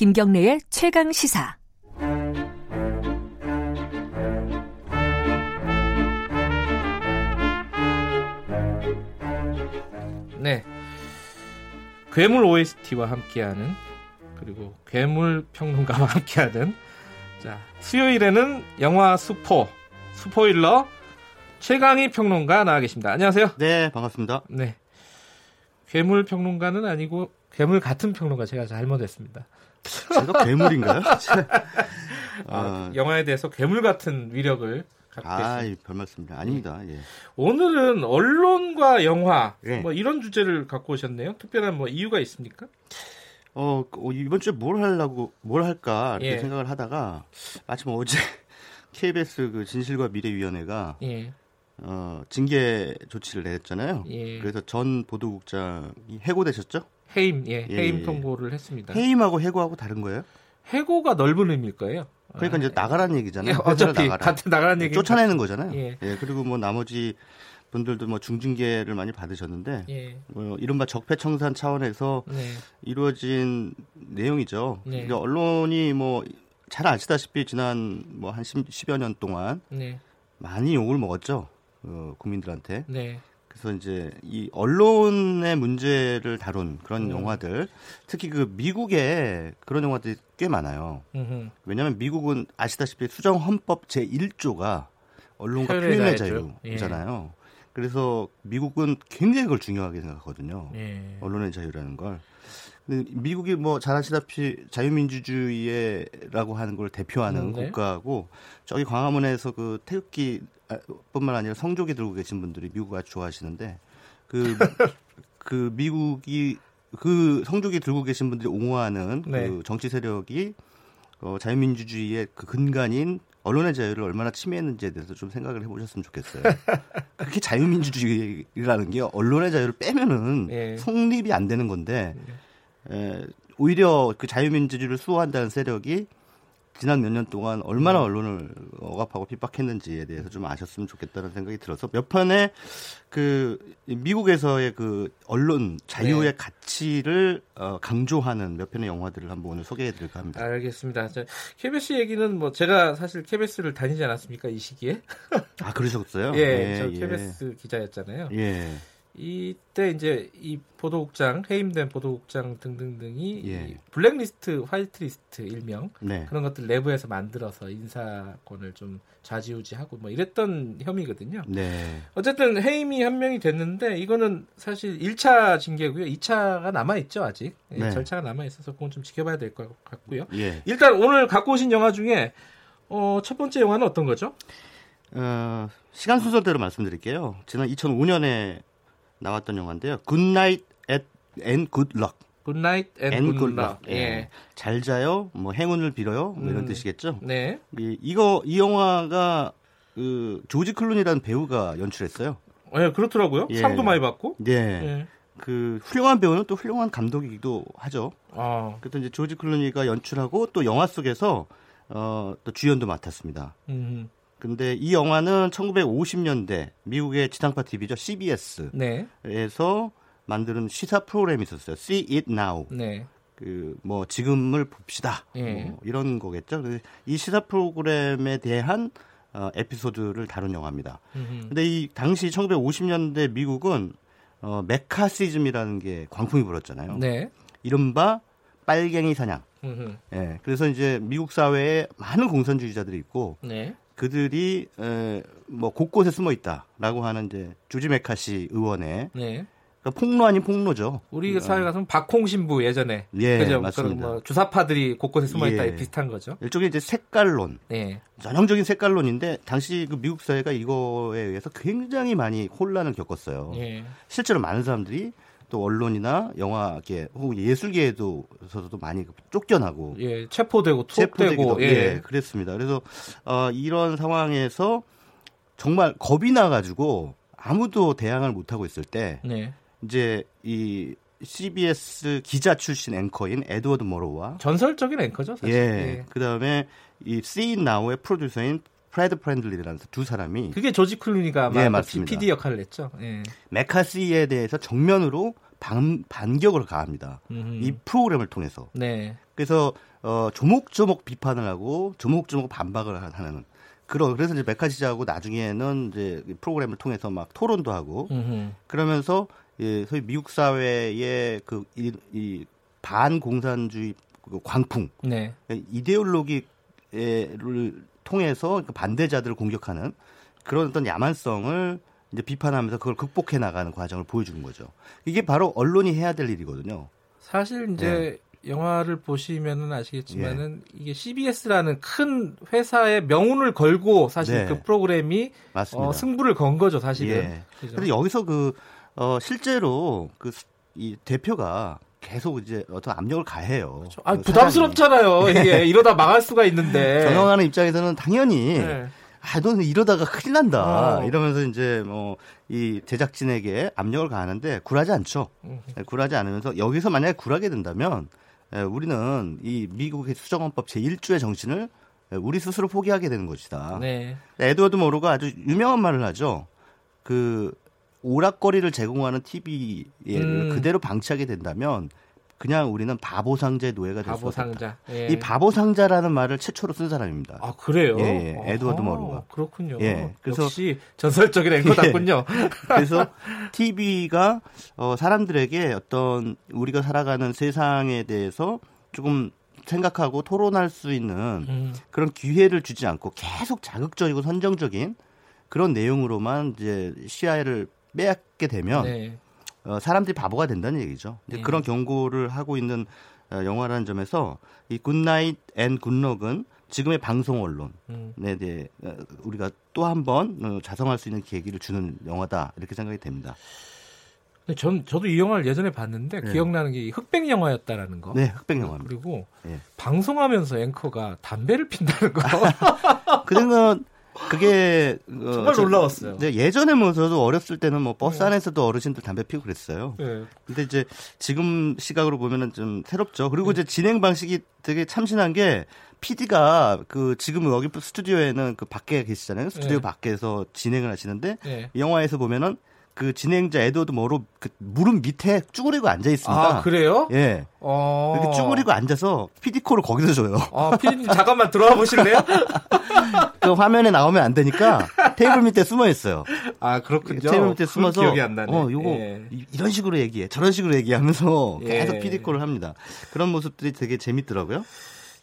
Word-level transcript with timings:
김경래의 0.00 0.60
최강 0.70 1.12
시사. 1.12 1.58
네. 10.38 10.64
괴물 12.14 12.46
OST와 12.46 13.10
함께하는 13.10 13.72
그리고 14.38 14.74
괴물 14.86 15.44
평론가와 15.52 16.06
함께하는 16.08 16.74
자 17.42 17.58
수요일에는 17.80 18.64
영화 18.80 19.18
스포 19.18 19.68
스포일러 20.14 20.88
최강희 21.58 22.12
평론가 22.12 22.64
나와 22.64 22.80
계십니다. 22.80 23.12
안녕하세요. 23.12 23.50
네, 23.58 23.90
반갑습니다. 23.92 24.44
네. 24.48 24.76
괴물 25.90 26.24
평론가는 26.24 26.86
아니고 26.86 27.30
괴물 27.52 27.80
같은 27.80 28.14
평론가 28.14 28.46
제가 28.46 28.64
잘못했습니다. 28.64 29.46
제가 30.14 30.44
괴물인가요? 30.44 31.02
아, 32.46 32.90
영화에 32.94 33.24
대해서 33.24 33.50
괴물 33.50 33.82
같은 33.82 34.30
위력을 34.32 34.84
갖고 35.10 35.28
아, 35.28 35.58
계십니다. 35.60 35.82
별 35.86 35.96
말씀입니다. 35.96 36.38
아닙니다. 36.38 36.80
예. 36.88 36.98
오늘은 37.36 38.04
언론과 38.04 39.04
영화 39.04 39.56
예. 39.66 39.78
뭐 39.78 39.92
이런 39.92 40.20
주제를 40.20 40.66
갖고 40.66 40.92
오셨네요. 40.94 41.34
특별한 41.38 41.76
뭐 41.76 41.88
이유가 41.88 42.20
있습니까? 42.20 42.66
어, 43.54 43.84
어, 43.90 44.12
이번 44.12 44.40
주에 44.40 44.52
뭘 44.52 44.82
하려고 44.82 45.32
뭘 45.40 45.64
할까 45.64 46.18
이렇게 46.20 46.36
예. 46.36 46.38
생각을 46.38 46.70
하다가 46.70 47.24
마침 47.66 47.90
어제 47.90 48.16
KBS 48.92 49.50
그 49.50 49.64
진실과 49.64 50.08
미래위원회가 50.08 50.98
예. 51.02 51.32
어, 51.78 52.22
징계 52.28 52.94
조치를 53.08 53.42
내렸잖아요. 53.42 54.04
예. 54.08 54.38
그래서 54.38 54.60
전 54.60 55.04
보도국장이 55.04 56.20
해고되셨죠? 56.22 56.84
해임 57.16 57.44
예, 57.48 57.66
예, 57.68 57.76
해임 57.76 58.00
예. 58.00 58.02
통보를 58.02 58.52
했습니다. 58.52 58.94
해임하고 58.94 59.40
해고하고 59.40 59.76
다른 59.76 60.00
거예요? 60.00 60.22
해고가 60.66 61.14
넓은 61.14 61.50
의미일 61.50 61.76
거예요. 61.76 62.06
그러니까 62.34 62.56
아, 62.56 62.58
이제 62.58 62.70
나가라는 62.74 63.16
얘기잖아요. 63.16 63.54
예, 63.54 63.58
어차피 63.70 64.02
나가라. 64.02 64.16
같은 64.18 64.50
나가라는 64.50 64.82
얘기 64.82 64.94
쫓아내는 64.94 65.36
거잖아요. 65.36 65.72
예. 65.74 65.98
예. 66.00 66.16
그리고 66.20 66.44
뭐 66.44 66.58
나머지 66.58 67.14
분들도 67.72 68.06
뭐 68.06 68.18
중징계를 68.18 68.94
많이 68.94 69.12
받으셨는데 69.12 69.86
예. 69.88 70.16
뭐 70.28 70.56
이른바 70.58 70.86
적폐청산 70.86 71.54
차원에서 71.54 72.24
네. 72.26 72.50
이루어진 72.82 73.74
내용이죠. 73.94 74.82
네. 74.84 75.06
그러니까 75.06 75.18
언론이 75.18 75.92
뭐 75.92 76.22
잘 76.70 76.86
아시다시피 76.86 77.44
지난 77.44 78.04
뭐한 78.06 78.44
10여 78.44 78.96
년 78.96 79.14
동안 79.18 79.60
네. 79.68 79.98
많이 80.38 80.74
욕을 80.74 80.96
먹었죠. 80.96 81.48
어, 81.82 82.14
국민들한테. 82.16 82.84
네. 83.50 83.60
그래서 83.60 83.72
이제 83.72 84.10
이 84.22 84.48
언론의 84.52 85.56
문제를 85.56 86.38
다룬 86.38 86.78
그런 86.82 87.04
음. 87.04 87.10
영화들, 87.10 87.68
특히 88.06 88.30
그 88.30 88.50
미국에 88.56 89.52
그런 89.66 89.82
영화들이 89.82 90.16
꽤 90.36 90.48
많아요. 90.48 91.02
음흠. 91.14 91.50
왜냐하면 91.64 91.98
미국은 91.98 92.46
아시다시피 92.56 93.08
수정 93.08 93.36
헌법 93.36 93.88
제 93.88 94.06
1조가 94.06 94.86
언론과 95.38 95.74
표현의. 95.74 96.16
자유잖아요. 96.16 97.32
그래서 97.72 98.28
미국은 98.42 98.96
굉장히 99.08 99.44
그걸 99.44 99.58
중요하게 99.58 100.00
생각하거든요. 100.00 100.70
예. 100.74 101.18
언론의 101.20 101.52
자유라는 101.52 101.96
걸. 101.96 102.20
미국이 102.86 103.54
뭐 103.54 103.78
잘 103.78 103.96
아시다시피 103.96 104.56
자유민주주의라고 104.70 106.54
하는 106.54 106.76
걸 106.76 106.88
대표하는 106.88 107.40
음, 107.40 107.52
네. 107.52 107.66
국가고 107.66 108.28
저기 108.64 108.84
광화문에서 108.84 109.52
그 109.52 109.78
태극기 109.84 110.40
아, 110.68 110.78
뿐만 111.12 111.34
아니라 111.34 111.54
성조기 111.54 111.94
들고 111.94 112.12
계신 112.14 112.40
분들이 112.40 112.70
미국 112.72 112.94
아주 112.94 113.10
좋아하시는데 113.10 113.78
그, 114.26 114.56
그 115.38 115.70
미국이 115.74 116.58
그 116.98 117.42
성조기 117.46 117.80
들고 117.80 118.02
계신 118.04 118.30
분들이 118.30 118.48
옹호하는 118.48 119.22
네. 119.26 119.48
그 119.48 119.62
정치 119.64 119.88
세력이 119.88 120.54
어, 121.20 121.36
자유민주주의의 121.38 122.28
그 122.34 122.46
근간인 122.46 123.20
언론의 123.42 123.74
자유를 123.74 124.02
얼마나 124.04 124.30
침해했는지에 124.30 124.90
대해서 124.90 125.14
좀 125.14 125.30
생각을 125.30 125.62
해보셨으면 125.62 126.02
좋겠어요. 126.02 126.42
그렇게 127.16 127.40
자유민주주의라는 127.40 128.90
게 128.90 129.00
언론의 129.00 129.50
자유를 129.50 129.74
빼면은 129.78 130.48
예. 130.50 130.76
성립이 130.76 131.32
안 131.32 131.48
되는 131.48 131.66
건데 131.66 132.14
에, 132.90 133.26
오히려 133.58 134.14
그 134.16 134.26
자유민주주의를 134.26 134.96
수호한다는 134.98 135.50
세력이 135.50 136.06
지난 136.78 137.02
몇 137.02 137.10
년 137.12 137.26
동안 137.26 137.60
얼마나 137.64 138.00
언론을 138.00 138.48
억압하고 138.78 139.26
핍박했는지에 139.26 140.06
대해서 140.06 140.30
좀 140.30 140.46
아셨으면 140.46 140.86
좋겠다는 140.86 141.30
생각이 141.32 141.58
들어서 141.58 141.88
몇 141.88 142.08
편의 142.08 142.52
그 143.10 143.58
미국에서의 143.84 144.74
그 144.74 145.10
언론 145.26 145.78
자유의 145.86 146.30
네. 146.30 146.36
가치를 146.38 147.42
어, 147.54 147.78
강조하는 147.80 148.56
몇 148.56 148.70
편의 148.70 148.88
영화들을 148.88 149.30
한번 149.30 149.52
오늘 149.52 149.64
소개해드릴까 149.64 150.20
합니다. 150.20 150.42
알겠습니다. 150.42 151.08
저, 151.08 151.24
KBS 151.58 151.92
얘기는 151.94 152.38
뭐 152.38 152.50
제가 152.50 152.94
사실 152.94 153.24
KBS를 153.24 153.74
다니지 153.74 154.02
않았습니까 154.02 154.48
이 154.48 154.56
시기에? 154.58 155.02
아 155.60 155.74
그러셨어요? 155.74 156.32
예, 156.40 156.78
저 156.78 156.88
KBS 156.88 157.56
기자였잖아요. 157.56 158.30
예. 158.32 158.70
이때 159.14 159.90
이제 159.90 160.30
이 160.40 160.58
보도국장 160.78 161.42
해임된 161.50 161.88
보도국장 161.88 162.58
등등등이 162.60 163.42
예. 163.46 163.66
이 163.70 163.76
블랙리스트, 163.90 164.64
화이트리스트 164.68 165.42
일명 165.42 165.90
네. 166.00 166.24
그런 166.28 166.42
것들 166.42 166.66
내부에서 166.66 167.08
만들어서 167.08 167.68
인사권을 167.68 168.72
좀 168.72 169.00
좌지우지하고 169.22 169.98
뭐 169.98 170.10
이랬던 170.10 170.78
혐의거든요. 170.82 171.42
네. 171.46 172.00
어쨌든 172.14 172.62
해임이 172.62 173.02
한 173.02 173.18
명이 173.18 173.40
됐는데 173.40 173.98
이거는 173.98 174.46
사실 174.56 174.98
1차 174.98 175.58
징계고요. 175.60 176.06
2차가 176.06 176.72
남아 176.72 176.96
있죠 176.98 177.24
아직 177.24 177.54
예, 177.72 177.78
네. 177.78 177.90
절차가 177.90 178.22
남아 178.22 178.44
있어서 178.46 178.72
그건 178.72 178.90
좀 178.90 179.02
지켜봐야 179.02 179.36
될 179.36 179.52
것 179.54 179.68
같고요. 179.84 180.26
예. 180.34 180.62
일단 180.64 180.94
오늘 180.94 181.26
갖고 181.26 181.52
오신 181.52 181.72
영화 181.72 181.92
중에 181.92 182.32
어, 182.88 183.20
첫 183.22 183.36
번째 183.36 183.60
영화는 183.60 183.86
어떤 183.86 184.06
거죠? 184.06 184.34
어, 185.12 185.68
시간 185.92 186.20
순서대로 186.20 186.58
말씀드릴게요. 186.58 187.36
지난 187.46 187.68
2005년에 187.68 188.62
나왔던 189.20 189.56
영화인데요. 189.56 189.98
굿나잇 190.04 190.64
앤 191.42 191.66
굿럭. 191.68 192.18
굿나잇 192.42 192.90
앤앤 193.00 193.36
굿락. 193.36 193.82
예. 193.88 194.28
잘 194.54 194.82
자요. 194.82 195.30
뭐 195.32 195.52
행운을 195.52 195.92
빌어요. 195.92 196.32
뭐 196.32 196.50
이런 196.50 196.64
음. 196.64 196.66
뜻이겠죠. 196.66 197.20
네. 197.22 197.60
이, 197.78 197.96
이거 198.02 198.42
이 198.44 198.58
영화가 198.58 199.52
그 199.94 200.42
조지 200.48 200.72
클루니라는 200.72 201.20
배우가 201.22 201.78
연출했어요. 201.78 202.36
예, 202.76 202.92
그렇더라고요. 202.92 203.48
예. 203.50 203.56
상도 203.60 203.82
많이 203.82 204.00
받고. 204.00 204.36
네. 204.38 204.52
예. 204.52 205.06
그 205.36 205.78
훌륭한 205.82 206.20
배우는 206.20 206.44
또 206.46 206.54
훌륭한 206.54 206.90
감독이기도 206.90 207.64
하죠. 207.76 208.12
아, 208.32 208.76
그래서 208.80 208.98
이제 208.98 209.08
조지 209.08 209.36
클루니가 209.36 209.86
연출하고 209.86 210.48
또 210.52 210.64
영화 210.64 210.86
속에서 210.86 211.46
어, 211.88 212.34
또 212.44 212.52
주연도 212.52 212.86
맡았습니다. 212.86 213.54
음, 213.70 214.10
근데 214.40 214.74
이 214.74 214.92
영화는 214.92 215.50
1950년대 215.50 216.70
미국의 216.84 217.28
지상파 217.28 217.62
TV죠. 217.62 217.94
CBS에서 217.94 218.70
네, 218.72 219.06
만드는 220.26 220.68
시사 220.68 221.00
프로그램이 221.00 221.42
있었어요. 221.42 221.74
See 221.74 222.06
It 222.10 222.32
Now. 222.32 222.66
네, 222.70 223.06
그뭐 223.36 224.06
지금을 224.06 224.64
봅시다. 224.66 225.24
예. 225.36 225.64
뭐 225.64 225.78
이런 225.84 226.18
거겠죠. 226.18 226.62
이 227.06 227.16
시사 227.16 227.40
프로그램에 227.40 228.38
대한 228.38 228.90
어, 229.32 229.50
에피소드를 229.54 230.26
다룬 230.26 230.52
영화입니다. 230.52 231.00
음, 231.14 231.44
근데 231.48 231.64
이 231.64 231.88
당시 231.94 232.28
1950년대 232.30 233.30
미국은 233.32 233.92
어, 234.42 234.62
메카시즘이라는 234.66 235.78
게 235.78 236.06
광풍이 236.10 236.42
불었잖아요. 236.44 236.96
네, 236.98 237.30
이른바 237.62 238.20
빨갱이 238.66 239.14
사냥. 239.14 239.42
음, 239.64 239.98
예. 240.14 240.38
그래서 240.42 240.66
이제 240.66 240.98
미국 241.02 241.32
사회에 241.32 241.86
많은 241.98 242.28
공산주의자들이 242.28 242.96
있고 242.98 243.36
네, 243.42 243.74
그들이 244.00 244.66
에, 244.80 245.22
뭐 245.46 245.68
곳곳에 245.68 246.10
숨어 246.10 246.32
있다라고 246.32 247.04
하는 247.04 247.26
이제 247.26 247.54
조지 247.68 247.90
메카시 247.90 248.48
의원의 248.50 249.10
네. 249.12 249.44
그러니까 249.82 250.00
폭로 250.00 250.24
아닌 250.24 250.42
폭로죠. 250.42 251.02
우리 251.10 251.38
사회 251.38 251.62
가서는 251.62 251.84
박홍 251.84 252.24
신부 252.26 252.64
예전에 252.64 253.08
예, 253.18 253.38
그죠? 253.38 253.60
맞습니다. 253.60 254.06
뭐 254.06 254.22
주사파들이 254.22 254.96
곳곳에 254.96 255.26
숨어 255.26 255.48
있다 255.48 255.66
예. 255.66 255.76
비슷한 255.76 256.08
거죠. 256.08 256.38
일종의 256.40 256.68
이제 256.68 256.80
색깔론, 256.80 257.58
네, 257.68 258.00
전형적인 258.22 258.64
색깔론인데 258.64 259.38
당시 259.44 259.86
그 259.90 260.00
미국 260.00 260.22
사회가 260.22 260.50
이거에 260.50 261.20
의해서 261.20 261.50
굉장히 261.50 262.14
많이 262.14 262.46
혼란을 262.46 262.94
겪었어요. 262.94 263.52
예, 263.56 263.84
실제로 264.08 264.40
많은 264.40 264.62
사람들이 264.62 265.12
또 265.50 265.62
언론이나 265.62 266.30
영화계 266.38 267.08
혹은 267.14 267.36
예술계에도서도 267.36 268.78
많이 268.80 269.04
쫓겨나고 269.30 269.96
예, 269.98 270.26
체포되고 270.28 270.86
투옥되고, 270.86 271.60
예, 271.60 271.66
예, 271.66 272.00
그랬습니다. 272.02 272.52
그래서 272.52 272.80
어, 273.24 273.50
이런 273.52 273.96
상황에서 273.96 274.82
정말 275.56 275.94
겁이 275.98 276.32
나가지고 276.32 277.14
아무도 277.36 277.94
대항을 277.94 278.32
못 278.32 278.52
하고 278.52 278.64
있을 278.64 278.84
때 278.84 279.20
네. 279.24 279.52
이제 279.82 280.24
이 280.42 280.94
CBS 281.22 282.22
기자 282.24 282.54
출신 282.54 282.94
앵커인 282.94 283.44
에드워드 283.46 283.82
모로와 283.82 284.38
전설적인 284.40 285.00
앵커죠, 285.00 285.36
사실. 285.36 285.54
예, 285.54 286.04
그다음에 286.08 286.66
이 287.04 287.16
It 287.16 287.60
Now의 287.60 287.98
프로듀서인 287.98 288.62
프레드 288.90 289.16
프렌들리라는 289.16 289.78
두 289.90 290.04
사람이 290.04 290.50
그게 290.50 290.72
조지 290.72 290.98
클루니가 290.98 291.52
예, 291.54 291.68
막 291.68 291.70
맞습니다. 291.70 292.10
PD 292.10 292.28
역할을 292.28 292.58
했죠. 292.58 292.90
예. 293.00 293.22
매카시에 293.50 294.26
대해서 294.26 294.58
정면으로 294.58 295.34
반, 295.60 296.04
반격을 296.08 296.64
가합니다. 296.64 297.20
음. 297.30 297.60
이 297.62 297.72
프로그램을 297.84 298.26
통해서. 298.26 298.68
네. 298.72 299.16
그래서 299.34 299.72
어, 300.02 300.30
조목조목 300.34 301.04
비판을 301.04 301.44
하고 301.44 301.94
조목조목 301.98 302.48
반박을 302.48 303.00
하는 303.02 303.44
그런 303.86 304.16
그래서 304.16 304.34
이제 304.34 304.42
매카시하고 304.46 305.04
나중에는 305.04 305.90
이제 305.92 306.24
프로그램을 306.40 306.76
통해서 306.76 307.10
막 307.10 307.28
토론도 307.34 307.72
하고 307.72 308.08
음흠. 308.10 308.50
그러면서 308.66 309.26
예, 309.60 309.84
소위 309.86 310.00
미국 310.00 310.30
사회의 310.30 311.40
그이 311.44 312.46
반공산주의 312.82 313.94
그 314.22 314.40
광풍 314.42 314.88
네. 315.02 315.34
이데올로기를 315.48 316.44
통해서 318.04 318.62
그 318.66 318.72
반대자들을 318.72 319.36
공격하는 319.36 319.92
그런 320.44 320.68
어떤 320.68 320.86
야만성을 320.86 321.80
이제 322.12 322.22
비판하면서 322.22 322.78
그걸 322.78 322.96
극복해 322.96 323.38
나가는 323.38 323.70
과정을 323.70 324.04
보여주는 324.04 324.42
거죠. 324.42 324.68
이게 325.04 325.22
바로 325.22 325.52
언론이 325.54 325.94
해야 325.94 326.12
될 326.12 326.28
일이거든요. 326.28 326.88
사실 327.20 327.72
이제 327.72 327.86
예. 327.86 328.50
영화를 328.50 329.00
보시면은 329.00 329.72
아시겠지만은 329.72 330.62
이게 330.72 330.92
CBS라는 330.92 331.80
큰 331.80 332.36
회사의 332.52 333.04
명운을 333.04 333.52
걸고 333.52 334.08
사실 334.08 334.34
네. 334.34 334.46
그 334.46 334.62
프로그램이 334.62 335.32
맞습니다. 335.52 335.88
어, 335.88 335.92
승부를 335.92 336.34
건 336.34 336.58
거죠, 336.58 336.80
사실은. 336.80 337.14
예. 337.14 337.42
그죠? 337.60 337.76
근데 337.76 337.88
여기서 337.90 338.24
그, 338.24 338.54
어, 338.96 339.18
실제로 339.20 340.10
그, 340.18 340.30
이 340.74 340.96
대표가 341.04 341.78
계속 342.00 342.38
이제 342.38 342.64
어떤 342.72 342.96
압력을 342.96 343.24
가해요. 343.24 343.84
아, 344.04 344.16
그 344.16 344.22
부담스럽잖아요. 344.22 345.28
이게 345.30 345.64
이러다 345.66 345.94
망할 345.94 346.22
수가 346.22 346.44
있는데. 346.44 347.04
경영하는 347.04 347.44
입장에서는 347.46 347.94
당연히 347.94 348.58
네. 348.58 348.88
아, 349.20 349.38
너는 349.40 349.62
이러다가 349.64 350.06
큰일 350.06 350.32
난다. 350.32 350.98
어. 350.98 351.04
이러면서 351.04 351.42
이제 351.42 351.82
뭐, 351.86 352.16
이 352.48 352.80
제작진에게 352.86 353.72
압력을 353.76 354.08
가하는데 354.08 354.60
굴하지 354.64 354.92
않죠. 354.92 355.28
음. 355.44 355.60
네, 355.74 355.82
굴하지 355.82 356.16
않으면서 356.16 356.56
여기서 356.56 356.88
만약에 356.88 357.12
굴하게 357.12 357.50
된다면 357.50 358.08
에, 358.52 358.62
우리는 358.62 359.38
이 359.42 359.68
미국의 359.70 360.14
수정헌법 360.14 360.66
제1조의 360.66 361.20
정신을 361.20 361.68
에, 362.12 362.16
우리 362.16 362.40
스스로 362.40 362.66
포기하게 362.66 363.10
되는 363.10 363.26
것이다. 363.26 363.78
네. 363.80 364.16
에드워드 364.38 364.76
모로가 364.76 365.10
아주 365.10 365.30
유명한 365.46 365.80
말을 365.80 366.02
하죠. 366.04 366.46
그 367.02 367.52
오락거리를 368.02 368.70
제공하는 368.72 369.22
TV를 369.22 369.90
음. 370.22 370.48
그대로 370.50 370.78
방치하게 370.78 371.26
된다면 371.26 371.90
그냥 372.38 372.72
우리는 372.72 372.96
바보 372.96 373.36
상자의 373.36 373.74
노예가 373.74 374.02
될수 374.02 374.18
바보. 374.20 374.30
상자. 374.30 374.78
예. 374.88 375.08
이 375.08 375.18
바보 375.18 375.50
상자라는 375.50 376.10
말을 376.10 376.38
최초로 376.38 376.72
쓴 376.72 376.88
사람입니다. 376.88 377.36
아, 377.42 377.52
그래요? 377.58 377.96
예, 378.00 378.04
예. 378.46 378.52
에드워드 378.54 378.80
아하, 378.80 378.82
머로가. 378.90 379.24
그렇군요. 379.28 379.76
예, 379.82 380.14
그래서- 380.22 380.44
역시 380.44 380.78
전설적인 380.96 381.52
앵커답군요. 381.52 382.24
그래서 382.68 383.08
TV가 383.52 384.40
어, 384.76 384.96
사람들에게 384.96 385.72
어떤 385.74 386.36
우리가 386.52 386.80
살아가는 386.80 387.30
세상에 387.34 388.04
대해서 388.04 388.58
조금 388.92 389.30
생각하고 389.66 390.22
토론할 390.22 390.70
수 390.70 390.94
있는 390.94 391.44
음. 391.46 391.74
그런 391.90 392.10
기회를 392.10 392.62
주지 392.62 392.86
않고 392.86 393.12
계속 393.14 393.60
자극적이고 393.62 394.22
선정적인 394.22 394.96
그런 395.50 395.74
내용으로만 395.74 396.54
이제 396.58 396.94
시야를 397.06 397.66
빼앗게 397.96 398.46
되면 398.46 398.84
네. 398.84 399.18
어, 399.64 399.78
사람들이 399.78 400.14
바보가 400.14 400.46
된다는 400.46 400.80
얘기죠. 400.80 401.18
네. 401.26 401.40
그런 401.42 401.62
경고를 401.62 402.28
하고 402.28 402.56
있는 402.56 402.86
어, 403.30 403.44
영화라는 403.44 403.86
점에서 403.86 404.38
이 404.68 404.78
Good 404.78 405.04
Night 405.04 405.36
and 405.56 405.78
Good 405.78 406.02
Luck은 406.02 406.44
지금의 406.68 406.98
방송 406.98 407.42
언론에 407.42 407.70
음. 407.90 408.14
대해 408.16 408.68
어, 408.84 408.96
우리가 409.22 409.50
또 409.72 409.84
한번 409.84 410.38
어, 410.42 410.60
자성할 410.62 410.98
수 410.98 411.08
있는 411.08 411.22
계기를 411.22 411.58
주는 411.58 411.96
영화다 412.06 412.52
이렇게 412.56 412.74
생각이 412.74 412.98
됩니다. 412.98 413.34
전 414.56 414.84
저도 414.84 415.06
이 415.06 415.18
영화를 415.18 415.46
예전에 415.46 415.70
봤는데 415.70 416.22
네. 416.22 416.32
기억나는 416.32 416.72
게 416.72 416.88
흑백 416.90 417.28
영화였다라는 417.28 418.00
거. 418.00 418.12
네, 418.14 418.26
흑백 418.26 418.58
영화입니다. 418.58 418.88
그리고 418.88 419.26
예. 419.46 419.60
방송하면서 419.76 420.58
앵커가 420.58 421.18
담배를 421.20 421.68
핀다는 421.68 422.12
거. 422.12 422.22
그러면 423.26 423.84
그게 424.28 424.98
어, 425.08 425.32
정말 425.32 425.54
저- 425.54 425.62
놀라웠어요. 425.62 426.18
네, 426.18 426.34
예전에 426.34 426.74
뭐 426.74 426.92
저도 426.92 427.24
어렸을 427.24 427.58
때는 427.58 427.80
뭐 427.82 427.96
버스 427.96 428.18
네. 428.18 428.24
안에서도 428.26 428.64
어르신들 428.64 429.02
담배 429.02 429.22
피우고 429.22 429.44
그랬어요. 429.44 429.94
네. 429.98 430.24
근데 430.44 430.62
이제 430.62 430.84
지금 431.18 431.76
시각으로 431.78 432.18
보면은 432.18 432.52
좀 432.52 432.82
새롭죠. 432.86 433.30
그리고 433.30 433.50
이제 433.50 433.64
진행 433.64 434.00
방식이 434.00 434.40
되게 434.62 434.84
참신한 434.84 435.32
게 435.32 435.64
PD가 436.00 436.84
그 436.88 437.14
지금 437.18 437.44
여기 437.52 437.68
스튜디오에는 437.78 438.56
그 438.56 438.64
밖에 438.64 439.04
계시잖아요. 439.04 439.50
스튜디오 439.50 439.78
네. 439.78 439.82
밖에서 439.82 440.44
진행을 440.52 440.90
하시는데 440.90 441.36
네. 441.44 441.70
이 441.74 441.80
영화에서 441.80 442.16
보면은 442.18 442.56
그 442.94 443.14
진행자 443.14 443.60
에드워드 443.60 443.92
머로 443.92 444.24
그 444.38 444.48
무릎 444.58 445.00
밑에 445.02 445.40
쭈그리고 445.52 445.88
앉아 445.88 446.10
있습니다. 446.10 446.42
아 446.58 446.60
그래요? 446.62 447.08
예. 447.12 447.46
어. 447.60 448.16
이렇게 448.20 448.36
쭈그리고 448.36 448.72
앉아서 448.72 449.28
PD 449.40 449.60
콜을 449.60 449.82
거기서 449.82 450.12
줘요. 450.12 450.36
아 450.52 450.76
피디님 450.76 451.06
잠깐만 451.08 451.50
들어와 451.50 451.74
보실래요? 451.76 452.18
그 453.40 453.52
화면에 453.52 453.90
나오면 453.90 454.22
안 454.22 454.34
되니까 454.34 454.86
테이블 455.16 455.42
밑에 455.42 455.64
숨어 455.64 455.88
있어요. 455.88 456.24
아 456.60 456.80
그렇군요. 456.80 457.20
테이블 457.30 457.48
밑에 457.50 457.64
숨어서 457.64 458.00
기억이 458.02 458.20
안 458.20 458.34
나네. 458.34 458.52
어, 458.54 458.68
요거 458.70 458.90
예. 458.90 459.22
이- 459.30 459.46
이런 459.52 459.70
식으로 459.70 459.98
얘기해. 459.98 460.28
저런 460.28 460.52
식으로 460.52 460.74
얘기하면서 460.74 461.60
예. 461.62 461.68
계속 461.68 462.00
PD 462.00 462.18
콜을 462.18 462.42
합니다. 462.42 462.74
그런 463.12 463.30
모습들이 463.30 463.72
되게 463.72 463.96
재밌더라고요. 463.96 464.64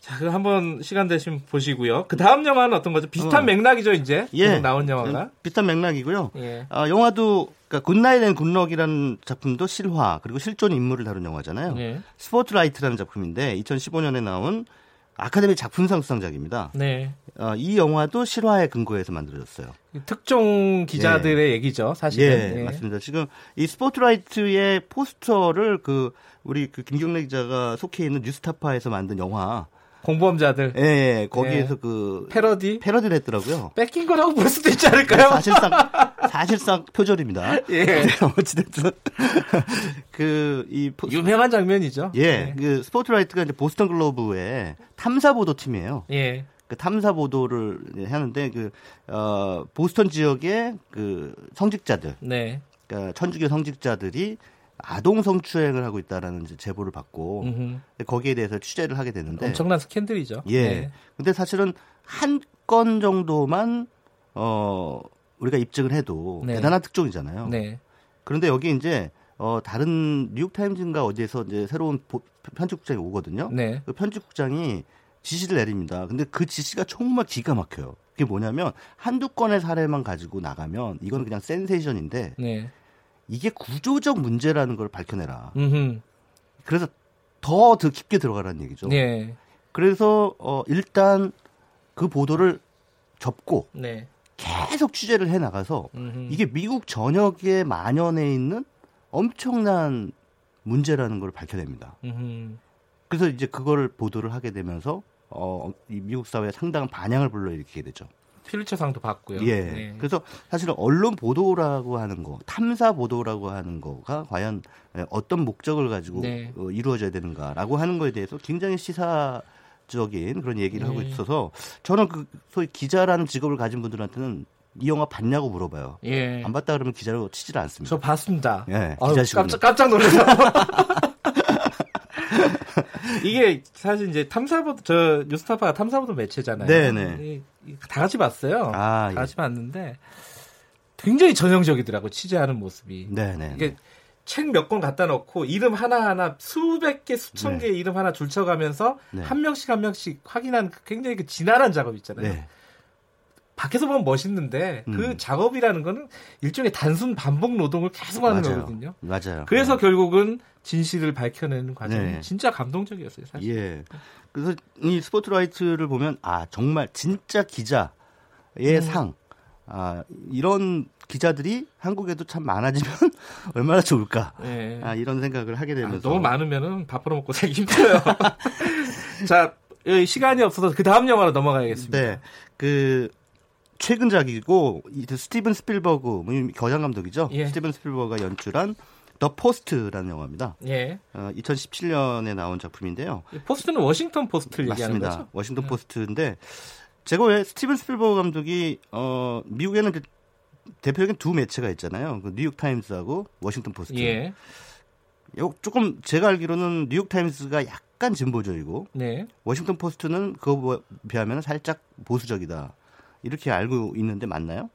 자, 0.08 0.18
그럼 0.20 0.34
한번 0.34 0.80
시간 0.82 1.10
되시면 1.10 1.42
보시고요. 1.50 2.06
그 2.08 2.16
다음 2.16 2.46
영화는 2.46 2.78
어떤 2.78 2.94
거죠? 2.94 3.08
비슷한 3.08 3.44
어. 3.44 3.46
맥락이죠, 3.46 3.92
이제. 3.92 4.26
예. 4.34 4.60
나온 4.60 4.88
영화가. 4.88 5.32
비슷한 5.44 5.66
맥락이고요. 5.66 6.32
예. 6.38 6.66
아, 6.70 6.88
영화도 6.88 7.50
그러니까 7.68 7.86
Good 7.86 8.03
Night 8.03 8.24
and 8.24 8.34
Good 8.34 8.56
Luck이라는 8.56 9.18
작품도 9.26 9.68
실화 9.68 10.22
그리고 10.24 10.40
실존 10.40 10.72
인물을 10.72 11.04
다룬 11.04 11.26
영화잖아요. 11.26 11.74
네. 11.74 12.00
스포트라이트라는 12.16 12.96
작품인데 12.96 13.62
2015년에 13.62 14.24
나온 14.24 14.66
아카데미 15.18 15.58
작품상 15.58 16.02
수상작입니다. 16.02 16.72
네. 16.74 17.12
어, 17.38 17.56
이 17.58 17.78
영화도 17.78 18.24
실화에 18.24 18.68
근거해서 18.68 19.12
만들어졌어요. 19.12 19.74
특종 20.06 20.86
기자들의 20.86 21.52
얘기죠, 21.52 21.90
예, 21.96 22.00
사실은. 22.00 22.60
예. 22.60 22.64
맞습니다. 22.64 23.00
지금 23.00 23.26
이 23.58 23.68
스포트라이트의 23.68 24.84
포스터를 24.88 25.80
그 25.80 26.12
우리 26.44 26.68
그 26.68 26.84
김경래 26.84 27.24
기자가 27.24 27.76
속해 27.76 28.06
있는 28.06 28.22
뉴스타파에서 28.22 28.90
만든 28.90 29.18
영화, 29.18 29.66
공범자들. 30.08 30.74
예, 30.78 30.82
예 30.82 31.28
거기에서 31.30 31.74
예. 31.74 31.80
그 31.82 32.28
패러디? 32.32 32.80
패러디를 32.80 33.18
했더라고요. 33.18 33.72
뺏긴 33.76 34.06
거라고 34.08 34.34
볼 34.36 34.48
수도 34.48 34.70
있지 34.70 34.88
않을까요? 34.88 35.28
사실상 35.32 35.70
사실상 36.32 36.86
표절입니다. 36.94 37.58
예. 37.70 37.86
네, 37.86 38.08
어찌됐든 38.38 38.92
그이 40.12 40.94
유명한 41.12 41.52
장면이죠. 41.52 42.14
예, 42.16 42.56
그 42.58 42.84
스포트라이트가 42.84 43.44
이제 43.44 43.52
보스턴 43.52 43.90
글로브의 43.90 44.78
탐사 44.96 45.34
보도 45.34 45.54
팀이에요. 45.54 46.06
예. 46.12 46.46
그 46.68 46.78
탐사 46.78 47.12
보도를 47.12 47.80
하는데 48.10 48.50
그 48.52 48.70
어, 49.08 49.66
보스턴 49.74 50.10
지역의 50.10 50.76
그 50.90 51.34
성직자들, 51.54 52.16
네. 52.22 52.62
그러니까 52.88 53.12
천주교 53.12 53.50
성직자들이 53.50 54.38
아동 54.78 55.22
성추행을 55.22 55.84
하고 55.84 56.00
있다라는 56.00 56.46
제보를 56.58 56.92
받고 56.92 57.44
음흠. 57.44 57.80
거기에 58.06 58.36
대해서 58.36 58.60
취재를 58.60 58.98
하게 58.98 59.12
되는데 59.12 59.46
엄청난 59.48 59.80
스캔들이죠. 59.80 60.44
예. 60.48 60.62
네. 60.70 60.92
근데 61.16 61.34
사실은 61.34 61.74
한 62.04 62.42
건 62.68 63.00
정도만 63.00 63.88
어 64.36 65.00
우리가 65.40 65.58
입증을 65.58 65.94
해도 65.94 66.44
네. 66.46 66.56
대단한 66.56 66.82
특종이잖아요. 66.82 67.48
네. 67.48 67.80
그런데 68.26 68.50
여기 68.50 68.72
이제 68.72 69.10
어 69.38 69.60
다른 69.64 70.34
뉴욕 70.34 70.52
타임즈인가 70.52 71.06
어디에서 71.06 71.44
이제 71.44 71.66
새로운 71.66 72.00
보- 72.10 72.22
편집국장이 72.56 73.00
오거든요. 73.00 73.50
네. 73.54 73.82
그 73.86 73.94
편집국장이 73.94 74.84
지시를 75.24 75.56
내립니다. 75.56 76.08
근데 76.08 76.26
그 76.26 76.46
지시가 76.46 76.84
정말 76.84 77.26
기가 77.26 77.56
막혀요. 77.56 77.96
그게 78.12 78.26
뭐냐면 78.26 78.74
한두 78.98 79.30
건의 79.30 79.62
사례만 79.62 80.04
가지고 80.04 80.42
나가면 80.42 81.00
이건 81.02 81.24
그냥 81.24 81.40
센세이션인데 81.40 82.36
네. 82.38 82.70
이게 83.28 83.50
구조적 83.50 84.20
문제라는 84.20 84.76
걸 84.76 84.88
밝혀내라. 84.88 85.52
음흠. 85.56 86.00
그래서 86.66 86.88
더 87.42 87.78
더 87.78 87.90
깊게 87.90 88.18
들어가라는 88.18 88.62
얘기죠. 88.64 88.88
네. 88.88 89.36
그래서 89.72 90.34
어 90.40 90.64
일단 90.68 91.32
그 91.94 92.08
보도를 92.08 92.60
접고 93.20 93.68
네. 93.72 94.08
계속 94.38 94.94
취재를 94.94 95.30
해 95.30 95.40
나가서 95.40 95.90
음흠. 95.96 96.28
이게 96.32 96.46
미국 96.46 96.88
전역에 96.88 97.64
만연해 97.64 98.34
있는 98.34 98.66
엄청난 99.12 100.12
문제라는 100.64 101.20
걸 101.20 101.32
밝혀냅니다. 101.32 101.96
음흠. 102.04 102.58
그래서 103.08 103.28
이제 103.30 103.46
그거를 103.46 103.88
보도를 103.88 104.34
하게 104.34 104.52
되면서 104.52 105.02
어, 105.30 105.72
이 105.90 106.00
미국 106.02 106.28
사회에 106.28 106.52
상당한 106.52 106.90
반향을 106.90 107.30
불러일으키게 107.30 107.82
되죠. 107.84 108.08
퓰리처상도 108.48 109.00
받고요. 109.00 109.42
예. 109.46 109.62
네. 109.62 109.96
그래서 109.98 110.22
사실은 110.50 110.74
언론 110.78 111.16
보도라고 111.16 111.98
하는 112.00 112.24
거, 112.24 112.40
탐사 112.46 112.94
보도라고 112.94 113.50
하는 113.50 113.82
거가 113.82 114.24
과연 114.30 114.62
예, 114.98 115.06
어떤 115.10 115.42
목적을 115.42 115.90
가지고 115.90 116.22
네. 116.22 116.52
어, 116.58 116.72
이루어져야 116.72 117.12
되는가라고 117.12 117.78
하는 117.78 118.00
거에 118.00 118.12
대해서 118.12 118.38
굉장히 118.38 118.78
시사 118.78 119.42
적인 119.88 120.42
그런 120.42 120.60
얘기를 120.60 120.88
하고 120.88 121.00
네. 121.02 121.08
있어서 121.08 121.52
저는 121.84 122.10
그 122.10 122.26
소위 122.50 122.68
기자라는 122.68 123.26
직업을 123.26 123.56
가진 123.58 123.82
분들한테는 123.82 124.46
이 124.80 124.90
영화 124.90 125.06
봤냐고 125.06 125.50
물어봐요. 125.50 126.00
예. 126.04 126.44
안 126.44 126.54
봤다 126.54 126.74
그러면 126.74 126.94
기자로 126.94 127.30
치질 127.30 127.58
않습니다. 127.58 127.90
저 127.90 128.00
봤습니다. 128.00 128.66
예, 128.70 128.96
아유. 129.00 129.16
깜짝 129.34 129.60
깜짝 129.60 129.90
놀라서. 129.90 130.20
이게 133.24 133.64
사실 133.74 134.10
이제 134.10 134.28
탐사보도 134.28 134.84
저 134.84 135.24
뉴스타파가 135.28 135.74
탐사보도 135.74 136.14
매체잖아요. 136.14 136.68
네네. 136.68 137.42
다 137.90 138.02
같이 138.02 138.18
봤어요. 138.18 138.72
아, 138.74 139.08
다 139.08 139.12
예. 139.12 139.16
같이 139.16 139.36
봤는데 139.36 139.98
굉장히 140.98 141.34
전형적이더라고 141.34 142.10
취재하는 142.10 142.58
모습이. 142.58 143.08
네네. 143.12 143.54
이게 143.56 143.76
책 144.26 144.46
몇 144.52 144.68
권 144.68 144.80
갖다 144.82 145.06
놓고 145.06 145.46
이름 145.46 145.74
하나 145.74 146.06
하나 146.10 146.36
수백 146.38 147.06
개, 147.06 147.16
수천 147.16 147.54
네. 147.60 147.68
개의 147.68 147.78
이름 147.80 147.96
하나 147.98 148.12
줄쳐가면서 148.12 148.98
네. 149.12 149.22
한 149.24 149.42
명씩 149.42 149.70
한 149.70 149.80
명씩 149.82 150.20
확인하는 150.26 150.70
그 150.70 150.84
굉장히 150.84 151.16
그 151.16 151.26
진화한 151.26 151.72
작업 151.72 151.96
있잖아요. 151.96 152.34
네. 152.34 152.48
밖에서 153.56 153.88
보면 153.88 154.04
멋있는데 154.04 154.84
그 154.86 154.92
음. 154.92 155.18
작업이라는 155.18 155.82
거는 155.82 156.08
일종의 156.42 156.72
단순 156.74 157.16
반복 157.16 157.56
노동을 157.56 157.90
계속 157.90 158.24
하는 158.26 158.42
맞아요. 158.44 158.60
거거든요. 158.60 158.94
맞아요. 159.00 159.46
그래서 159.48 159.78
결국은 159.78 160.40
진실을 160.62 161.14
밝혀내는 161.14 161.74
과정이 161.74 162.04
네. 162.12 162.22
진짜 162.22 162.52
감동적이었어요, 162.52 163.26
사실. 163.26 163.56
예. 163.56 163.84
그래서 164.38 164.54
이 164.84 165.02
스포트라이트를 165.02 165.88
보면 165.88 166.18
아 166.22 166.46
정말 166.52 166.88
진짜 166.94 167.42
기자의 167.42 167.90
음. 168.60 168.82
상. 168.82 169.14
아 169.66 170.04
이런 170.32 170.86
기자들이 171.08 171.66
한국에도 171.80 172.24
참 172.24 172.44
많아지면 172.44 172.94
얼마나 173.56 173.82
좋을까. 173.82 174.34
예. 174.44 174.80
아 174.84 174.94
이런 174.94 175.22
생각을 175.22 175.56
하게 175.56 175.72
아, 175.72 175.76
되면서 175.76 176.08
너무 176.08 176.22
많으면은 176.22 176.86
밥 176.86 177.04
벌어먹고 177.04 177.34
살기 177.34 177.62
힘들어요. 177.62 178.00
자, 179.28 179.56
이 179.88 180.06
시간이 180.06 180.44
없어서 180.44 180.72
그 180.72 180.84
다음 180.84 181.10
영화로 181.10 181.32
넘어가야겠습니다. 181.32 182.00
네. 182.00 182.20
그 182.58 183.10
최근작이고 183.80 184.84
이 184.92 185.06
스티븐 185.10 185.54
스필버그 185.54 186.22
뭐이 186.26 186.52
거장 186.52 186.84
감독이죠. 186.84 187.30
예. 187.32 187.48
스티븐 187.48 187.72
스필버그가 187.72 188.24
연출한 188.24 188.76
The 189.20 189.36
Post라는 189.36 190.10
영화입니다. 190.12 190.56
예. 190.66 191.00
어, 191.14 191.32
2017년에 191.36 192.36
나온 192.36 192.60
작품인데요. 192.60 193.24
이 193.34 193.40
포스트는 193.40 193.82
워싱턴 193.82 194.28
포스트를 194.28 194.70
얘기하는 194.70 195.00
맞습니다. 195.00 195.18
거죠? 195.24 195.30
워싱턴 195.34 195.64
네. 195.64 195.70
포스트인데 195.70 196.38
제가 197.06 197.24
왜 197.26 197.44
스티븐 197.44 197.78
스필버그 197.78 198.16
감독이 198.16 198.80
어 198.92 199.42
미국에는 199.46 199.92
그 199.92 200.02
대표적인 200.82 201.16
두 201.16 201.34
매체가 201.34 201.70
있잖아요. 201.72 202.22
그 202.22 202.34
뉴욕 202.36 202.56
타임스하고 202.58 203.28
워싱턴 203.42 203.74
포스트. 203.74 203.98
예. 204.00 204.34
요 205.40 205.54
조금 205.62 206.02
제가 206.02 206.28
알기로는 206.30 206.88
뉴욕 206.90 207.10
타임스가 207.10 207.66
약간 207.66 208.14
진보적이고 208.14 208.88
네. 208.94 209.28
워싱턴 209.44 209.78
포스트는 209.78 210.34
그거 210.34 210.82
비하면 211.08 211.42
살짝 211.42 211.82
보수적이다. 212.06 212.74
이렇게 213.24 213.52
알고 213.52 213.94
있는데 213.96 214.26
맞나요? 214.28 214.70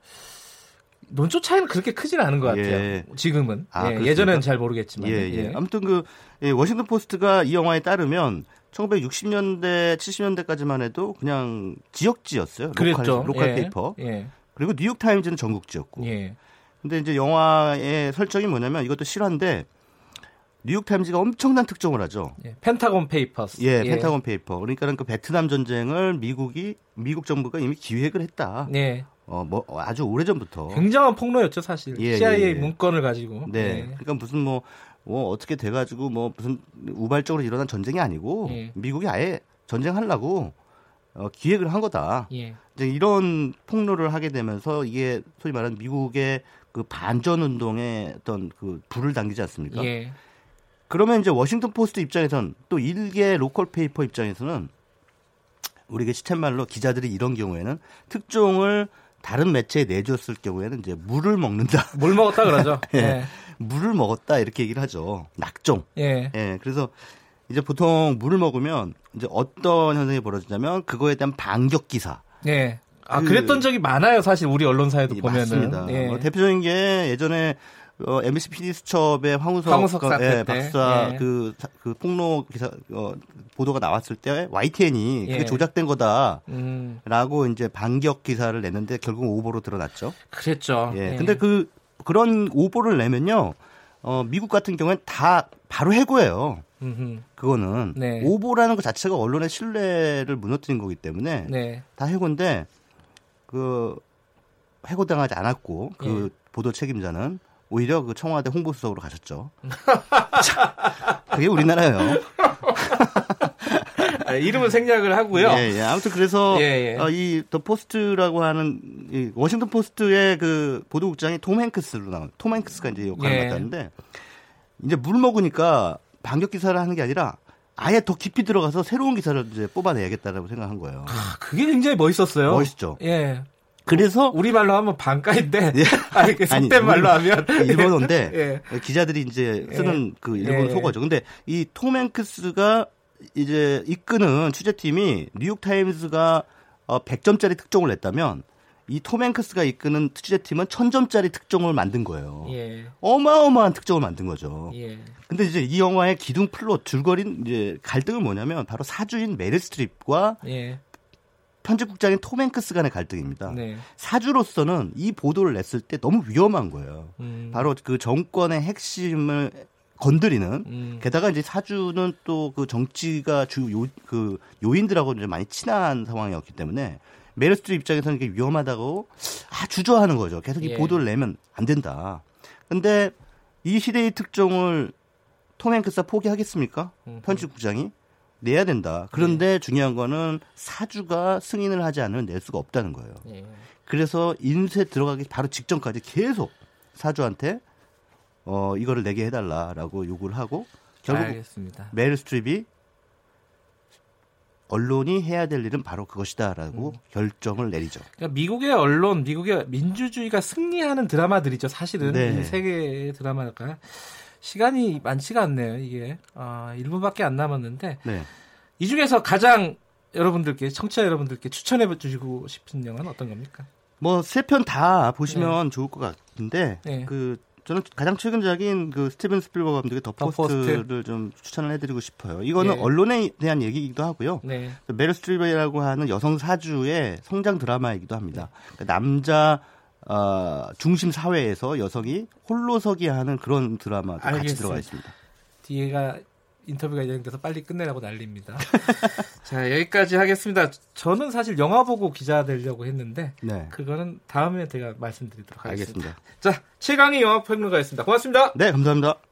논조 1.09 1.41
차이는 1.41 1.69
그렇게 1.69 1.93
크진 1.93 2.21
않은 2.21 2.41
것 2.41 2.49
같아요. 2.49 2.65
예. 2.65 3.05
지금은. 3.17 3.67
아, 3.71 3.93
예? 3.93 4.01
예전에는 4.01 4.41
잘 4.41 4.59
모르겠지만. 4.59 5.11
예, 5.11 5.31
예. 5.33 5.53
아무튼 5.55 5.81
그 5.81 6.03
예, 6.43 6.51
워싱턴 6.51 6.87
포스트가 6.87 7.43
이 7.45 7.55
영화에 7.55 7.81
따르면 7.81 8.45
1960년대, 8.73 9.97
70년대까지만 9.97 10.83
해도 10.83 11.15
그냥 11.15 11.77
지역지였어요. 11.93 12.73
그랬죠. 12.73 13.25
local, 13.25 13.29
local 13.29 13.49
예. 13.51 13.55
paper. 13.55 13.95
예. 14.01 14.27
그리고 14.55 14.73
뉴욕 14.75 14.99
타임즈는 14.99 15.37
전국지였고. 15.37 16.07
예. 16.07 16.35
근데 16.81 16.99
이제 16.99 17.15
영화의 17.15 18.13
설정이 18.13 18.47
뭐냐면 18.47 18.85
이것도 18.85 19.05
실화인데 19.05 19.67
뉴욕 20.65 20.85
타임즈가 20.85 21.19
엄청난 21.19 21.67
특종을 21.67 22.01
하죠. 22.03 22.35
예. 22.45 22.57
Pentagon 22.61 23.09
Papers. 23.09 23.63
예, 23.63 23.83
Pentagon 23.83 24.23
Paper. 24.23 24.59
그러니까는 24.59 24.97
그 24.97 25.05
베트남 25.05 25.49
전쟁을 25.49 26.15
미국이 26.15 26.77
미국 26.95 27.27
정부가 27.27 27.59
이미 27.59 27.75
기획을 27.75 28.21
했다. 28.21 28.69
예. 28.75 29.05
어, 29.27 29.45
뭐 29.45 29.65
아주 29.79 30.05
오래전부터. 30.05 30.69
굉장한 30.69 31.15
폭로였죠, 31.15 31.61
사실. 31.61 31.99
예, 32.01 32.17
CIA 32.17 32.43
예, 32.43 32.49
예. 32.49 32.55
문건을 32.55 33.03
가지고. 33.03 33.47
네. 33.49 33.61
예. 33.61 33.83
그러니까 33.85 34.15
무슨 34.15 34.39
뭐, 34.41 34.63
뭐 35.05 35.29
어떻게 35.31 35.57
돼가지고 35.57 36.11
뭐 36.11 36.33
무슨 36.37 36.61
우발적으로 36.91 37.43
일어난 37.43 37.67
전쟁이 37.67 38.01
아니고 38.01 38.49
예. 38.51 38.73
미국이 38.75 39.09
아예 39.09 39.41
전쟁하려고 39.67 40.53
어, 41.15 41.29
기획을 41.29 41.73
한 41.73 41.81
거다. 41.81 42.29
예. 42.33 42.55
이제 42.75 42.89
이런 42.89 43.53
폭로를 43.67 44.13
하게 44.13 44.31
되면서 44.31 44.85
이게 44.85 45.23
소위 45.39 45.53
말하는 45.53 45.79
미국의 45.79 46.43
그 46.73 46.83
반전 46.85 47.43
운동에 47.43 48.15
어떤 48.17 48.51
그 48.59 48.81
불을 48.89 49.13
당기지 49.13 49.41
않습니까? 49.43 49.85
예. 49.85 50.13
그러면 50.89 51.21
이제 51.21 51.31
워싱턴 51.31 51.73
포스트 51.73 52.01
입장에선 52.01 52.55
또 52.69 52.79
일개 52.79 53.37
local 53.37 53.67
paper 53.67 54.05
입장에서는 54.05 54.69
우리가 55.89 56.13
시쳇말로 56.13 56.65
기자들이 56.65 57.13
이런 57.13 57.35
경우에는 57.35 57.79
특종을 58.09 58.89
다른 59.23 59.53
매체에 59.53 59.85
내줬을 59.85 60.35
경우에는 60.43 60.81
이제 60.81 60.95
물을 60.95 61.37
먹는다. 61.37 61.87
물 61.99 62.15
먹었다 62.15 62.45
그러죠. 62.45 62.81
예. 62.95 63.25
물을 63.59 63.95
먹었다 63.95 64.39
이렇게 64.39 64.65
얘기를 64.65 64.83
하죠. 64.83 65.27
낙종. 65.37 65.85
예. 65.99 66.31
예. 66.35 66.59
그래서 66.61 66.89
이제 67.49 67.61
보통 67.61 68.17
물을 68.19 68.39
먹으면 68.39 68.95
이제 69.15 69.27
어떤 69.31 69.97
현상이 69.97 70.21
벌어지냐면 70.21 70.85
그거에 70.85 71.15
대한 71.15 71.33
반격 71.37 71.89
기사. 71.89 72.21
예. 72.47 72.81
아, 73.07 73.21
그- 73.21 73.27
그랬던 73.29 73.61
적이 73.61 73.79
많아요, 73.79 74.23
사실 74.23 74.47
우리 74.47 74.65
언론사에도 74.65 75.17
예, 75.17 75.21
보면은. 75.21 75.41
맞습니다. 75.41 75.87
예. 75.91 76.09
어, 76.09 76.19
대표적인 76.19 76.61
게 76.63 77.09
예전에 77.11 77.55
어, 78.07 78.21
MBC 78.23 78.73
수첩의 78.73 79.37
황우석, 79.39 79.73
황우석 79.73 80.03
사태 80.03 80.25
예, 80.25 80.31
때. 80.31 80.45
박사 80.45 81.11
예. 81.13 81.17
그, 81.19 81.55
사- 81.59 81.69
그 81.83 81.95
폭로 81.95 82.47
기사 82.51 82.69
어, 82.91 83.13
보도가 83.57 83.79
나왔을 83.79 84.17
때 84.17 84.49
YTN이 84.51 85.27
예. 85.29 85.33
그게 85.33 85.45
조작된 85.45 85.87
거다라고 85.87 86.43
음, 86.49 87.53
이제 87.53 87.69
반격 87.69 88.23
기사를 88.23 88.61
냈는데 88.61 88.97
결국 88.99 89.25
오보로 89.39 89.61
드러났죠. 89.61 90.13
그랬죠. 90.31 90.93
예. 90.97 91.17
근데 91.17 91.37
그 91.37 91.71
그런 92.05 92.49
오보를 92.53 92.99
내면요. 92.99 93.55
어, 94.03 94.25
미국 94.27 94.49
같은 94.49 94.77
경우엔 94.77 94.99
다 95.05 95.49
바로 95.69 95.93
해고예요. 95.93 96.63
음흠. 96.83 97.19
그거는 97.37 97.95
네. 97.97 98.21
오보라는 98.25 98.75
것 98.75 98.83
자체가 98.83 99.15
언론의 99.17 99.49
신뢰를 99.49 100.35
무너뜨린 100.35 100.79
거기 100.81 100.97
때문에 100.97 101.47
네. 101.49 101.83
다 101.95 102.07
해고인데 102.07 102.67
그 103.47 103.95
해고당하지 104.89 105.35
않았고 105.35 105.93
그 105.99 106.31
예. 106.33 106.37
보도 106.51 106.73
책임자는 106.73 107.39
오히려 107.73 108.03
그 108.03 108.13
청와대 108.13 108.51
홍보수석으로 108.53 109.01
가셨죠. 109.01 109.51
자, 110.45 111.23
그게 111.31 111.47
우리나라예요. 111.47 112.21
아, 114.27 114.35
이름은 114.35 114.69
생략을 114.69 115.17
하고요. 115.17 115.49
예, 115.53 115.73
예. 115.75 115.81
아무튼 115.81 116.11
그래서 116.11 116.59
예, 116.61 116.93
예. 116.93 116.97
어, 116.99 117.09
이더 117.09 117.61
포스트라고 117.61 118.45
하는 118.45 118.81
이 119.11 119.31
워싱턴 119.35 119.71
포스트의 119.71 120.37
그 120.37 120.83
보도국장이 120.91 121.39
톰 121.39 121.63
행크스로 121.63 122.11
나온 122.11 122.31
톰 122.37 122.55
행크스가 122.55 122.91
이제 122.91 123.09
역할을 123.09 123.37
예. 123.39 123.45
맡았는데 123.45 123.91
이제 124.85 124.97
물 124.97 125.19
먹으니까 125.19 125.97
반격 126.23 126.51
기사를 126.51 126.79
하는 126.79 126.95
게 126.95 127.01
아니라 127.01 127.37
아예 127.75 128.05
더 128.05 128.15
깊이 128.15 128.43
들어가서 128.43 128.83
새로운 128.83 129.15
기사를 129.15 129.49
이제 129.51 129.67
뽑아내야겠다라고 129.67 130.47
생각한 130.47 130.79
거예요. 130.79 131.07
아, 131.09 131.37
그게 131.41 131.65
굉장히 131.65 131.97
멋있었어요. 131.97 132.53
멋있죠. 132.53 132.99
예. 133.01 133.43
그래서 133.85 134.31
우리말로 134.31 134.75
하면 134.75 134.97
반까이인데, 134.97 135.73
예. 135.77 135.83
아니, 136.13 136.35
그 136.37 136.47
속된 136.47 136.85
말로 136.87 137.09
하면. 137.09 137.47
일본어인데 137.67 138.63
예. 138.73 138.79
기자들이 138.81 139.23
이제 139.23 139.67
쓰는 139.73 140.15
그 140.21 140.37
일본 140.37 140.67
예. 140.67 140.71
속어죠. 140.71 141.01
근데 141.01 141.23
이 141.47 141.67
톰 141.75 141.97
행크스가 141.97 142.87
이제 143.35 143.83
이끄는 143.87 144.53
취재팀이 144.53 145.29
뉴욕 145.35 145.61
타임스가 145.61 146.43
어 146.87 146.99
100점짜리 147.05 147.57
특종을 147.57 147.89
냈다면 147.91 148.43
이 148.89 148.97
톰 148.97 149.23
행크스가 149.23 149.63
이끄는 149.63 150.11
취재팀은 150.13 150.67
1000점짜리 150.67 151.31
특종을 151.33 151.73
만든 151.73 152.03
거예요. 152.05 152.47
예. 152.51 152.85
어마어마한 153.01 153.73
특종을 153.75 154.03
만든 154.03 154.27
거죠. 154.27 154.73
예. 154.75 154.99
근데 155.29 155.45
이제 155.45 155.63
이 155.63 155.79
영화의 155.81 156.17
기둥 156.17 156.49
플롯 156.49 156.85
줄거린 156.85 157.45
이제 157.47 157.79
갈등은 157.83 158.23
뭐냐면 158.23 158.67
바로 158.67 158.83
사주인 158.85 159.37
메릴 159.39 159.61
스트립과 159.61 160.37
예. 160.49 160.79
편집국장인 161.63 162.19
톰 162.21 162.41
행크스 162.41 162.75
간의 162.75 162.91
갈등입니다. 162.91 163.53
네. 163.53 163.77
사주로서는 163.97 164.93
이 164.97 165.13
보도를 165.13 165.53
냈을 165.55 165.81
때 165.81 165.97
너무 165.99 166.23
위험한 166.27 166.71
거예요. 166.71 167.09
음. 167.21 167.51
바로 167.53 167.75
그 167.85 167.99
정권의 167.99 168.61
핵심을 168.63 169.51
건드리는 169.99 170.65
음. 170.67 170.99
게다가 171.01 171.31
이제 171.31 171.43
사주는 171.43 172.13
또 172.25 172.53
그 172.57 172.67
정치가 172.67 173.45
주요 173.47 174.00
그 174.00 174.39
요인들하고 174.65 175.13
이제 175.13 175.27
많이 175.27 175.45
친한 175.47 176.05
상황이었기 176.05 176.53
때문에 176.55 176.99
메릴 177.35 177.55
스트립 177.55 177.81
입장에서는 177.83 178.17
이게 178.17 178.29
위험하다고 178.29 179.07
아 179.51 179.67
주저하는 179.69 180.17
거죠. 180.17 180.41
계속 180.41 180.65
이 180.65 180.71
예. 180.71 180.77
보도를 180.77 181.05
내면 181.05 181.37
안 181.55 181.65
된다. 181.65 182.23
근데 182.69 183.11
이 183.65 183.79
시대의 183.79 184.11
특종을 184.11 184.93
톰 185.57 185.73
행크스가 185.75 186.03
포기하겠습니까? 186.09 186.91
음흠. 187.07 187.21
편집국장이 187.23 187.93
내야 188.43 188.65
된다. 188.65 189.09
그런데 189.13 189.61
중요한 189.61 189.95
거는 189.95 190.41
사주가 190.57 191.39
승인을 191.39 191.85
하지 191.85 192.01
않으면 192.01 192.27
낼 192.27 192.41
수가 192.41 192.59
없다는 192.59 192.93
거예요. 192.93 193.15
예. 193.29 193.47
그래서 193.85 194.35
인쇄 194.41 194.85
들어가기 194.85 195.25
바로 195.31 195.49
직전까지 195.49 196.01
계속 196.01 196.51
사주한테 196.95 197.61
어 198.45 198.77
이거를 198.77 199.05
내게 199.05 199.27
해달라라고 199.27 200.07
요구를 200.07 200.37
하고 200.37 200.67
결국 201.03 201.25
알겠습니다. 201.25 201.91
메일 201.93 202.17
스트립이 202.17 202.65
언론이 204.67 205.23
해야 205.23 205.47
될 205.47 205.65
일은 205.65 205.83
바로 205.83 206.07
그것이다라고 206.07 206.95
음. 206.95 206.99
결정을 207.11 207.71
내리죠. 207.71 208.01
그러니까 208.17 208.35
미국의 208.35 208.73
언론, 208.73 209.23
미국의 209.23 209.67
민주주의가 209.69 210.41
승리하는 210.41 211.07
드라마들이죠. 211.07 211.69
사실은 211.69 212.13
네. 212.13 212.41
이 212.41 212.43
세계의 212.43 213.13
드라마가 213.13 213.77
시간이 214.43 215.01
많지가 215.03 215.41
않네요. 215.45 215.79
이게 215.79 216.19
아, 216.35 216.75
1분밖에 216.77 217.23
안 217.23 217.37
남았는데 217.37 217.99
네. 218.05 218.23
이 218.81 218.89
중에서 218.89 219.23
가장 219.23 219.77
여러분들께 220.15 220.69
청취자 220.69 221.05
여러분들께 221.07 221.49
추천해 221.49 221.87
주시고 221.97 222.49
싶은 222.49 222.85
영화는 222.85 223.09
어떤 223.09 223.29
겁니까? 223.31 223.65
뭐 224.01 224.21
세 224.21 224.43
편 224.43 224.65
다 224.65 225.13
보시면 225.13 225.71
좋을 225.71 225.89
것 225.89 226.01
같은데 226.01 226.81
네. 226.85 227.05
그 227.07 227.37
저는 227.65 227.83
가장 227.95 228.17
최근작인 228.17 228.91
그 228.91 229.11
스티븐 229.11 229.41
스필버그 229.41 229.83
감독의 229.83 230.01
The 230.03 230.11
The 230.11 230.31
Post를 230.31 231.05
좀 231.05 231.31
추천을 231.41 231.71
해드리고 231.71 232.01
싶어요. 232.01 232.43
이거는 232.43 232.77
예. 232.77 232.81
언론에 232.81 233.31
대한 233.39 233.63
얘기이기도 233.63 234.03
하고요. 234.03 234.41
네. 234.43 234.73
메릴 234.89 235.13
스트립이라고 235.13 235.81
하는 235.83 236.09
여성 236.09 236.37
사주의 236.39 237.19
성장 237.23 237.59
드라마이기도 237.59 238.17
합니다. 238.17 238.49
그러니까 238.75 238.85
남자 238.93 239.61
어, 240.09 240.67
중심 240.79 241.11
사회에서 241.13 241.79
여성이 241.79 242.27
홀로서기 242.49 243.09
하는 243.09 243.37
그런 243.37 243.79
드라마도 243.79 244.21
같이 244.21 244.37
알겠습니다. 244.37 244.59
들어가 244.59 244.79
있습니다. 244.79 245.13
뒤에가 245.63 246.19
인터뷰가 246.67 247.03
진행돼서 247.03 247.39
빨리 247.39 247.63
끝내라고 247.65 248.01
난립니다. 248.01 248.57
자 249.43 249.71
여기까지 249.73 250.17
하겠습니다. 250.17 250.71
저는 250.95 251.31
사실 251.31 251.59
영화 251.59 251.83
보고 251.85 252.13
기자 252.13 252.45
되려고 252.45 252.87
했는데 252.87 253.33
네, 253.43 253.69
그거는 253.71 254.21
다음에 254.27 254.69
제가 254.69 254.95
말씀드리도록 254.99 255.65
하겠습니다. 255.65 256.09
알겠습니다. 256.09 256.23
자 256.41 256.63
최광희 256.79 257.21
영화 257.23 257.43
평론가였습니다. 257.43 258.05
고맙습니다. 258.05 258.53
네, 258.55 258.71
감사합니다. 258.71 259.32